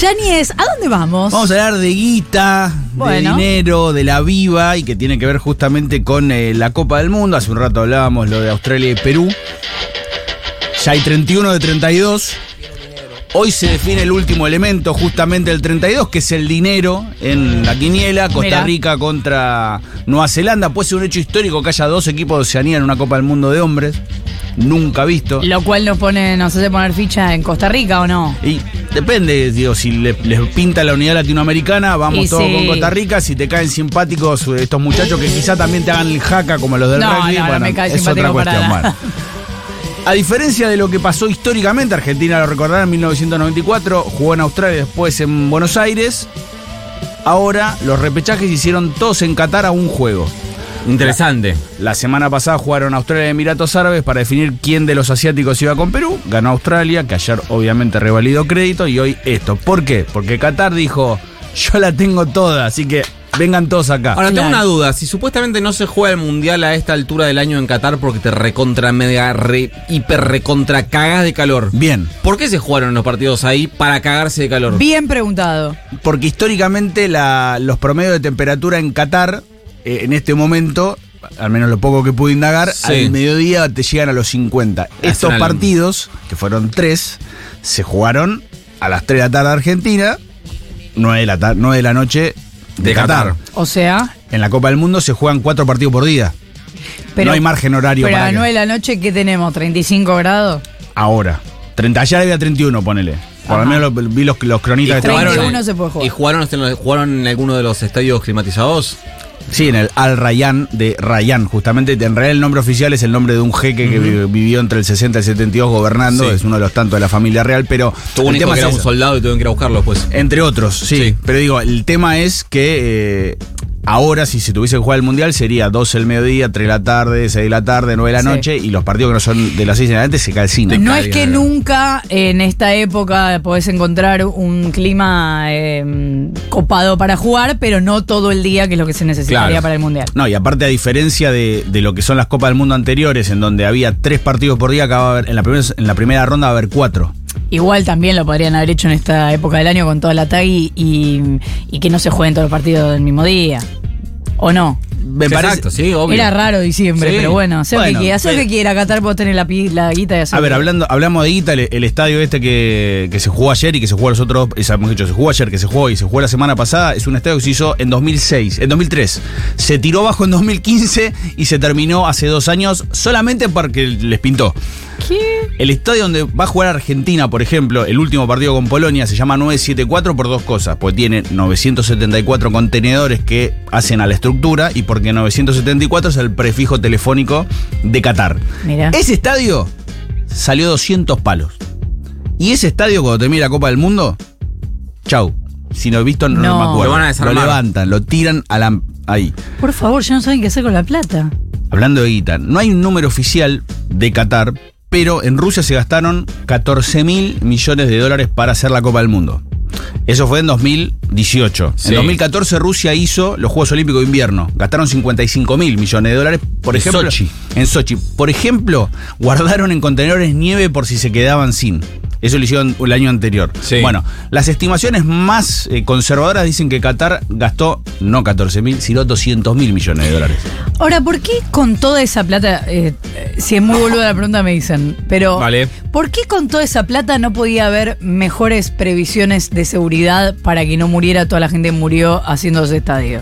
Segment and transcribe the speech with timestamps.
[0.00, 1.32] Yanis, ¿a dónde vamos?
[1.32, 3.36] Vamos a hablar de guita, Bueno.
[3.36, 6.98] de dinero, de la viva y que tiene que ver justamente con eh, la Copa
[6.98, 7.36] del Mundo.
[7.36, 9.28] Hace un rato hablábamos lo de Australia y Perú.
[10.84, 12.32] Ya hay 31 de 32.
[13.34, 17.76] Hoy se define el último elemento, justamente el 32, que es el dinero en la
[17.76, 18.28] quiniela.
[18.28, 18.62] Costa.
[18.64, 20.70] Rica contra Nueva Zelanda.
[20.70, 23.24] Puede ser un hecho histórico que haya dos equipos de Oceanía en una Copa del
[23.24, 23.96] Mundo de hombres.
[24.58, 25.40] Nunca visto.
[25.42, 28.34] Lo cual nos pone, nos hace poner ficha en Costa Rica o no.
[28.42, 28.60] Y
[28.92, 32.52] depende, digo, si le- les pinta la unidad latinoamericana, vamos Y todos sí.
[32.54, 33.20] con Costa Rica.
[33.20, 36.76] Si te caen simpáticos eh, estos muchachos que quizá también te hagan el jaca como
[36.76, 38.68] los del No, rugby, no, no bueno, me cae es otra cuestión.
[38.68, 38.94] Bueno.
[40.06, 44.78] A diferencia de lo que pasó históricamente, Argentina lo recordará en 1994, jugó en Australia,
[44.86, 46.26] después en Buenos Aires.
[47.24, 50.26] Ahora los repechajes hicieron todos en Qatar a un juego.
[50.86, 51.54] Interesante.
[51.80, 55.74] La semana pasada jugaron Australia y Emiratos Árabes para definir quién de los asiáticos iba
[55.76, 56.18] con Perú.
[56.26, 59.56] Ganó Australia, que ayer obviamente revalidó crédito, y hoy esto.
[59.56, 60.06] ¿Por qué?
[60.10, 61.18] Porque Qatar dijo,
[61.54, 63.02] yo la tengo toda, así que
[63.38, 64.14] vengan todos acá.
[64.14, 64.92] Ahora, tengo una duda.
[64.94, 68.18] Si supuestamente no se juega el mundial a esta altura del año en Qatar porque
[68.20, 71.68] te recontra media re, hiper recontra cagas de calor.
[71.72, 74.78] Bien, ¿Por qué se jugaron los partidos ahí para cagarse de calor?
[74.78, 75.76] Bien preguntado.
[76.02, 79.42] porque históricamente la- los promedios de temperatura en Qatar,
[79.88, 80.98] eh, en este momento,
[81.38, 82.92] al menos lo poco que pude indagar, Sí.
[83.04, 84.88] al mediodía te llegan a los 50.
[85.02, 87.18] Estos partidos, que fueron tres,
[87.62, 88.42] se jugaron
[88.80, 90.18] a las 3 de la tarde Argentina,
[90.94, 92.34] 9 de la, ta- 9 de la noche
[92.76, 93.28] de, De Qatar.
[93.28, 93.44] Qatar.
[93.54, 96.32] O sea, En la Copa del Mundo se juegan cuatro partidos por día.
[97.14, 97.26] pero.
[97.30, 99.52] no hay margen horario Pero a para las que- 9 de la noche, ¿qué tenemos?
[99.54, 100.62] ¿35 grados?
[100.94, 101.40] ahora.
[101.76, 103.14] 30, ayer había 31, ponele.
[103.46, 106.06] Por lo menos lo- vi los, los cronistas que estaban- 31 se puede jugar.
[106.06, 108.98] ¿Y jugaron, en los- jugaron en alguno de los estadios climatizados?
[109.50, 111.92] Sí, en el Al Rayyan de Rayyan, justamente.
[111.92, 114.78] En realidad el nombre oficial es el nombre de un jeque que vi- vivió entre
[114.78, 116.24] el 60 y el 72 gobernando.
[116.24, 116.30] Sí.
[116.34, 118.60] Es uno de los tantos de la familia real, pero Tuvo un hijo tema que
[118.60, 120.06] es era un soldado y tuvieron que ir a buscarlo después.
[120.10, 120.96] Entre otros, sí.
[120.98, 121.14] Sí.
[121.24, 123.36] Pero digo, el tema es que eh,
[123.88, 126.82] ahora, si se tuviese que jugar el mundial, sería 12 del mediodía, 3 de la
[126.82, 128.36] tarde, 6 de la tarde, 9 de la Sí.
[128.36, 130.82] noche, y los partidos que no son de las 6 en adelante se calcinan.
[130.84, 137.58] No es que nunca en esta época podés encontrar un clima eh, copado para jugar,
[137.58, 139.62] pero no todo el día, que es lo que se necesitaría Claro.
[139.62, 140.06] para el Mundial.
[140.14, 143.30] No, y aparte, a diferencia de, de lo que son las Copas del Mundo anteriores,
[143.30, 145.86] en donde había tres partidos por día, acá va a haber, en, la primera, en
[145.86, 147.12] la primera ronda va a haber cuatro.
[147.50, 150.44] Igual también lo podrían haber hecho en esta época del año con toda la tag
[150.44, 151.22] y, y-
[151.70, 153.60] y que no se jueguen todos los partidos del mismo día.
[154.36, 154.78] ¿O no?
[155.04, 156.14] Me Exacto, sí, obvio.
[156.14, 157.16] Era raro diciembre, Sí.
[157.16, 159.46] pero bueno, hacer lo Bueno, que quiera, hacer pero- que quiera, Qatar puede tener la,
[159.72, 163.08] la guita y hacer A ver, hablando, hablamos de Guita, el, el estadio este que,
[163.10, 165.50] que se jugó ayer y que se jugó los otros, hemos dicho, se jugó ayer,
[165.50, 167.74] que se jugó y se jugó la semana pasada, es un estadio que se hizo
[167.78, 169.22] en 2006, en 2003.
[169.56, 174.54] Se tiró bajo en 2015 y se terminó hace dos años solamente porque les pintó.
[175.06, 175.18] ¿Qué?
[175.58, 179.16] El estadio donde va a jugar Argentina, por ejemplo, el último partido con Polonia, se
[179.16, 180.76] llama 974 por dos cosas.
[180.76, 186.80] Pues tiene 974 contenedores que hacen a la estructura y porque 974 es el prefijo
[186.80, 187.46] telefónico
[187.82, 188.36] de Qatar.
[188.64, 188.90] Mira.
[188.90, 189.68] Ese estadio
[190.26, 191.54] salió 200 palos.
[192.38, 194.16] Y ese estadio, cuando termine la Copa del Mundo,
[195.06, 195.34] chau.
[195.72, 196.58] Si no he visto, no, No.
[196.58, 196.84] me acuerdo.
[196.84, 197.34] Lo van a desarmar.
[197.34, 199.34] levantan, lo tiran a la, ahí.
[199.60, 201.30] Por favor, ya no saben qué hacer con la plata.
[201.70, 204.54] Hablando de guita, no hay un número oficial de Qatar,
[204.90, 209.08] pero en Rusia se gastaron 14 mil millones de dólares para hacer la Copa del
[209.08, 209.42] Mundo.
[210.06, 211.74] Eso fue en 2018.
[211.76, 211.88] Sí.
[211.88, 214.50] En 2014 Rusia hizo los Juegos Olímpicos de Invierno.
[214.54, 216.40] Gastaron 55 mil millones de dólares.
[216.62, 217.30] Por En ejemplo, Sochi.
[217.54, 217.96] En Sochi.
[217.96, 218.88] Por ejemplo,
[219.18, 221.80] guardaron en contenedores nieve por si se quedaban sin.
[222.20, 223.50] Eso lo hicieron el año anterior.
[223.60, 223.80] Sí.
[223.80, 229.54] Bueno, las estimaciones más eh, conservadoras dicen que Qatar gastó no 14 mil, sino 200
[229.54, 230.38] mil millones de dólares.
[230.78, 234.42] Ahora, ¿por qué con toda esa plata, eh, eh, si es muy boluda la pregunta
[234.42, 235.68] me dicen, pero Vale.
[235.92, 240.76] ¿por qué con toda esa plata no podía haber mejores previsiones de seguridad para que
[240.76, 243.20] no muriera toda la gente que murió haciendo ese estadio?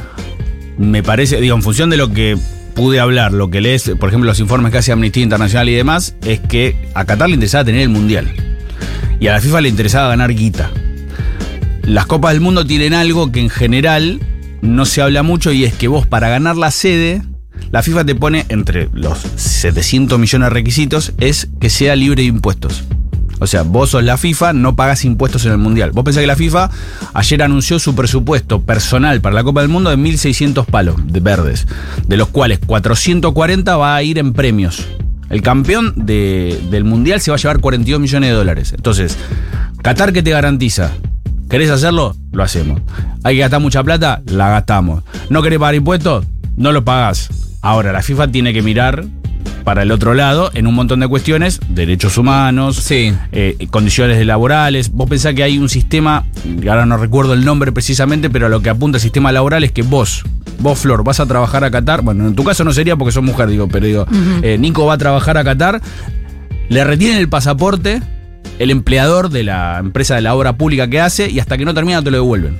[0.78, 2.36] me parece, digo, en función de lo que
[2.74, 6.14] pude hablar, lo que lees, por ejemplo, los informes que hace Amnistía Internacional y demás,
[6.24, 8.45] es que a Qatar le interesaba tener el mundial.
[9.20, 10.70] Y a la FIFA le interesaba ganar guita.
[11.82, 14.20] Las Copas del Mundo tienen algo que en general
[14.60, 17.22] no se habla mucho y es que vos para ganar la sede,
[17.70, 22.28] la FIFA te pone entre los 700 millones de requisitos, es que sea libre de
[22.28, 22.84] impuestos.
[23.38, 25.92] O sea, vos sos la FIFA, no pagas impuestos en el Mundial.
[25.92, 26.70] Vos pensás que la FIFA
[27.12, 31.66] ayer anunció su presupuesto personal para la Copa del Mundo de 1.600 palos de verdes,
[32.06, 34.86] de los cuales 440 va a ir en premios.
[35.30, 38.72] El campeón de- del Mundial se va a llevar 42 millones de dólares.
[38.76, 39.16] Entonces,
[39.82, 40.92] Qatar, ¿qué te garantiza?
[41.50, 42.16] ¿Querés hacerlo?
[42.32, 42.80] Lo hacemos.
[43.24, 44.22] ¿Hay que gastar mucha plata?
[44.26, 45.02] La gastamos.
[45.30, 46.24] ¿No querés pagar impuestos?
[46.56, 47.28] No lo pagás.
[47.62, 49.04] Ahora, la FIFA tiene que mirar
[49.66, 53.12] para el otro lado en un montón de cuestiones, derechos humanos, Sí.
[53.32, 54.92] eh, condiciones laborales.
[54.92, 56.24] Vos pensás que hay un sistema,
[56.68, 59.72] ahora no recuerdo el nombre precisamente, pero a lo que apunta el sistema laboral es
[59.72, 60.22] que vos,
[60.60, 63.24] vos Flor, vas a trabajar a Qatar, bueno, en tu caso no sería porque sos
[63.24, 64.06] mujer, digo, pero digo,
[64.42, 65.82] eh, Nico va a trabajar a Qatar,
[66.68, 68.00] le retienen el pasaporte
[68.60, 71.74] el empleador de la empresa de la obra pública que hace y hasta que no
[71.74, 72.56] termina te lo devuelven.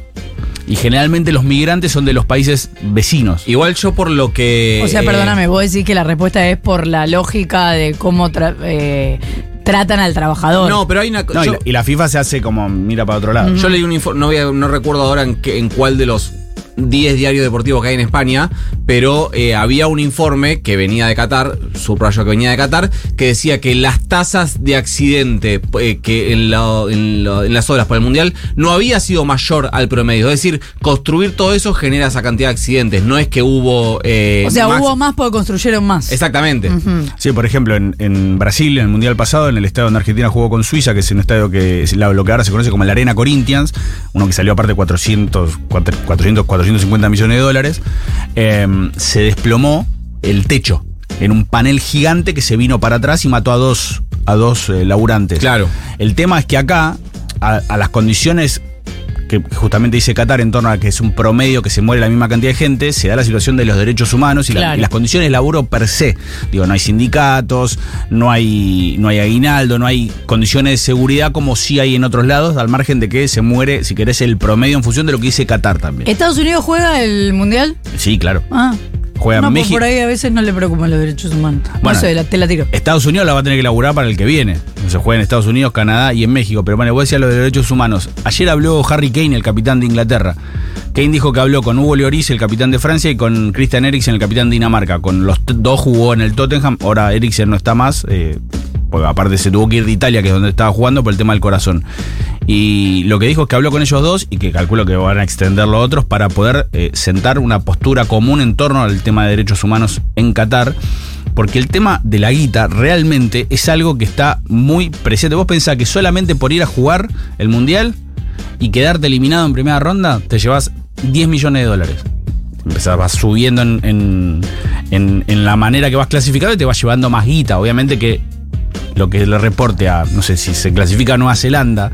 [0.69, 3.47] Y generalmente los migrantes son de los países vecinos.
[3.47, 4.81] Igual yo por lo que.
[4.85, 8.31] O sea, eh, perdóname, vos decís que la respuesta es por la lógica de cómo
[8.31, 9.21] tra- eh,
[9.63, 10.69] tratan al trabajador.
[10.69, 11.23] No, pero hay una.
[11.23, 13.55] No, y, la, y la FIFA se hace como mira para otro lado.
[13.55, 14.21] Yo leí un informe,
[14.53, 16.33] no, recuerdo ahora en, qué- en cuál de los
[16.77, 18.51] 10 diarios deportivos que hay en España,
[18.87, 23.27] pero eh, había un informe que venía de Qatar, subrayo que venía de Qatar, que
[23.29, 27.87] decía que las tasas de accidente eh, que en, la- en la- en las obras
[27.87, 30.27] por el Mundial no había sido mayor al promedio.
[30.29, 33.03] Es decir, construir todo eso genera esa cantidad de accidentes.
[33.03, 34.01] No es que hubo...
[34.05, 36.13] eh, o sea, más- hubo más porque construyeron más.
[36.13, 36.71] Exactamente.
[37.19, 40.29] Sí, por ejemplo, en, en Brasil, en el Mundial pasado, en el estadio donde Argentina
[40.29, 42.71] jugó con Suiza, que es un estadio que es la- lo que ahora se conoce
[42.71, 43.73] como la Arena Corinthians,
[44.13, 47.81] uno que salió aparte 400, 400 450 millones de dólares,
[48.35, 48.67] eh,
[48.97, 49.87] se desplomó
[50.23, 50.85] el techo
[51.21, 54.69] en un panel gigante que se vino para atrás y mató a dos, a dos
[54.69, 55.39] eh, laburantes.
[55.39, 55.69] Claro.
[55.99, 56.97] El tema es que acá,
[57.41, 58.63] a, a las condiciones
[59.29, 62.09] que justamente dice Qatar en torno a que es un promedio que se muere la
[62.09, 64.79] misma cantidad de gente, se da la situación de los derechos humanos y, la- Claro.
[64.79, 66.17] y las condiciones de laburo per se.
[66.53, 67.79] Digo, no hay sindicatos,
[68.11, 72.27] no hay, no hay aguinaldo, no hay condiciones de seguridad como sí hay en otros
[72.27, 75.19] lados, al margen de que se muere, si querés, el promedio en función de lo
[75.19, 76.09] que dice Qatar también.
[76.09, 77.77] ¿Estados Unidos juega el mundial?
[77.97, 78.43] Sí, claro.
[78.51, 78.75] Ah.
[79.19, 79.75] Juega no, pues México.
[79.75, 81.63] por ahí a veces no le preocupan los derechos humanos.
[81.83, 81.93] Bueno.
[81.93, 82.67] no sé, la, te la tiro.
[82.73, 84.59] Estados Unidos la va a tener que laburar para el que viene.
[84.89, 86.65] Se juega en Estados Unidos, Canadá y en México.
[86.65, 88.09] Pero bueno, vos decías lo de derechos humanos.
[88.25, 90.35] Ayer habló Harry Kane, el capitán de Inglaterra.
[90.95, 94.15] Kane dijo que habló con Hugo Lloris, el capitán de Francia, y con Christian Eriksen,
[94.15, 95.01] el capitán de Dinamarca.
[95.01, 96.79] Con los dos jugó en el Tottenham.
[96.81, 98.07] Ahora Eriksen no está más.
[98.09, 98.39] eh,
[98.91, 101.19] porque aparte se tuvo que ir de Italia, que es donde estaba jugando, por el
[101.19, 101.85] tema del corazón.
[102.47, 105.19] Y lo que dijo es que habló con ellos dos y que calculo que van
[105.19, 109.25] a extenderlo a otros para poder eh, sentar una postura común en torno al tema
[109.25, 110.75] de derechos humanos en Qatar.
[111.35, 115.35] Porque el tema de la guita realmente es algo que está muy presente.
[115.35, 117.09] Vos pensás que solamente por ir a jugar
[117.39, 117.95] el mundial
[118.59, 120.71] y quedarte eliminado en primera ronda, te llevas
[121.03, 121.97] 10 millones de dólares.
[122.65, 127.11] Empezás, vas subiendo en, en- en- la manera que vas clasificado y te vas llevando
[127.11, 127.59] más guita.
[127.59, 128.21] Obviamente que
[128.97, 131.93] lo que le reporte a, no sé si se clasifica a Nueva Zelanda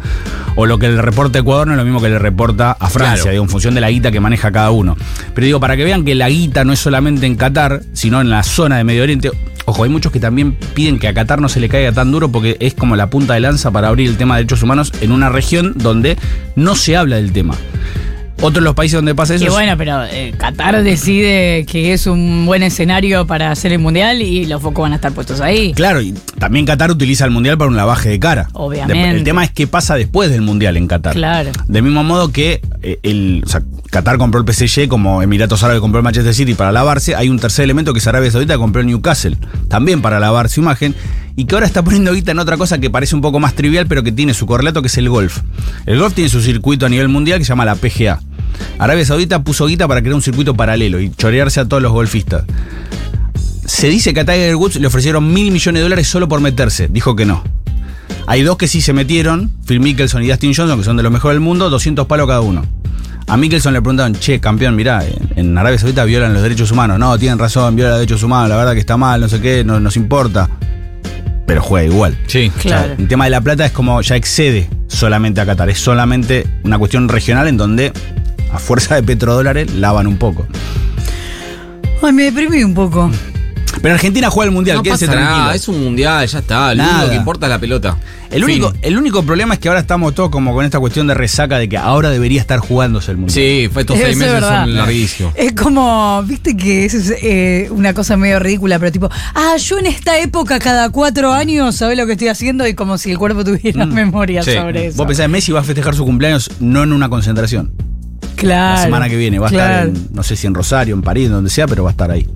[0.54, 2.88] o lo que le reporte a Ecuador no es lo mismo que le reporta a
[2.88, 3.31] Francia, Claro.
[3.32, 4.96] digo, en función de la guita que maneja cada uno.
[5.34, 8.31] Pero digo, para que vean que la guita no es solamente en Qatar, sino en
[8.31, 9.31] la zona de Medio Oriente.
[9.64, 12.31] Ojo, hay muchos que también piden que a Qatar no se le caiga tan duro
[12.31, 15.12] porque es como la punta de lanza para abrir el tema de derechos humanos en
[15.12, 16.16] una región donde
[16.56, 17.55] no se habla del tema.
[18.42, 22.06] Otro de los países donde pasa eso Y bueno, pero eh, Qatar decide que es
[22.06, 25.72] un buen escenario para hacer el mundial y los focos van a estar puestos ahí.
[25.74, 28.48] Claro, y también Qatar utiliza el mundial para un lavaje de cara.
[28.52, 28.94] Obviamente.
[29.00, 31.14] De- el tema es qué pasa después del mundial en Qatar.
[31.14, 31.50] Claro.
[31.68, 35.80] Del mismo modo que eh, el, o sea, Qatar compró el PSG como Emiratos Árabes
[35.80, 38.80] compró el Manchester City para lavarse, hay un tercer elemento que es Arabia Saudita compró
[38.80, 39.36] el Newcastle,
[39.68, 40.94] también para lavar su imagen,
[41.36, 43.86] y que ahora está poniendo guita en otra cosa que parece un poco más trivial,
[43.86, 45.40] pero que tiene su correlato, que es el golf.
[45.86, 48.18] El golf tiene su circuito a nivel mundial que se llama la PGA.
[48.78, 52.44] Arabia Saudita puso guita para crear un circuito paralelo y chorearse a todos los golfistas.
[53.64, 56.88] Se dice que a Tiger Woods le ofrecieron mil millones de dólares solo por meterse.
[56.88, 57.43] Dijo que no.
[58.26, 61.12] Hay dos que sí se metieron, Phil Mickelson y Dustin Johnson, que son de los
[61.12, 62.64] mejores del mundo, 200 palos cada uno.
[63.26, 65.03] A Mickelson le preguntaron, che, campeón, mirá,
[65.36, 66.98] en, Arabia Saudita violan los derechos humanos.
[66.98, 69.65] No, tienen razón, violan los derechos humanos, la verdad que está mal, no sé qué,
[69.65, 70.48] no nos importa.
[71.46, 72.17] Pero juega igual.
[72.26, 72.53] Sí.
[72.56, 72.94] O sea, Claro.
[72.98, 76.79] el tema de la plata es como ya excede solamente a Qatar, es solamente una
[76.79, 77.93] cuestión regional en donde
[78.52, 80.46] a fuerza de petrodólares lavan un poco.
[82.02, 83.10] Ay, me deprimí un poco.
[83.80, 85.56] Pero Argentina juega el mundial, No quédense pasa nada, tranquilos.
[85.62, 86.74] es un mundial, ya está.
[86.74, 86.94] Lo Nada.
[86.98, 87.96] único que importa es la pelota.
[88.30, 88.62] El Fin.
[88.62, 91.58] único, el único problema es que ahora estamos todos como con esta cuestión de resaca
[91.58, 93.34] de que ahora debería estar jugándose el mundial.
[93.34, 95.32] Sí, fue estos Eso seis es meses son larguísimos.
[95.36, 99.86] Es como, viste que es eh, una cosa medio ridícula, pero tipo, ah, yo en
[99.86, 103.42] esta época cada cuatro años sabés lo que estoy haciendo y como si el cuerpo
[103.42, 104.52] tuviera memoria Sí.
[104.52, 104.98] sobre eso.
[104.98, 107.72] Vos pensás, Messi va a festejar su cumpleaños no en una concentración.
[108.46, 108.77] Claro.
[108.77, 109.89] La semana que viene va a claro.
[109.89, 112.11] estar en, no sé si en Rosario, en París, donde sea, pero va a estar
[112.11, 112.29] ahí.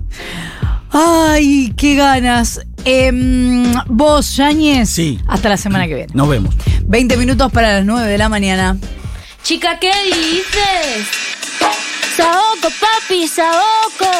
[0.91, 2.61] Ay, qué ganas.
[2.85, 4.89] Em, vos, Yáñez.
[4.89, 5.19] Sí.
[5.27, 6.13] Hasta la semana que viene.
[6.13, 6.55] Nos vemos.
[6.85, 8.77] 20 minutos para las 9 de la mañana.
[9.43, 11.07] Chica, ¿qué dices?
[12.15, 14.11] Saoco, papi, saoco.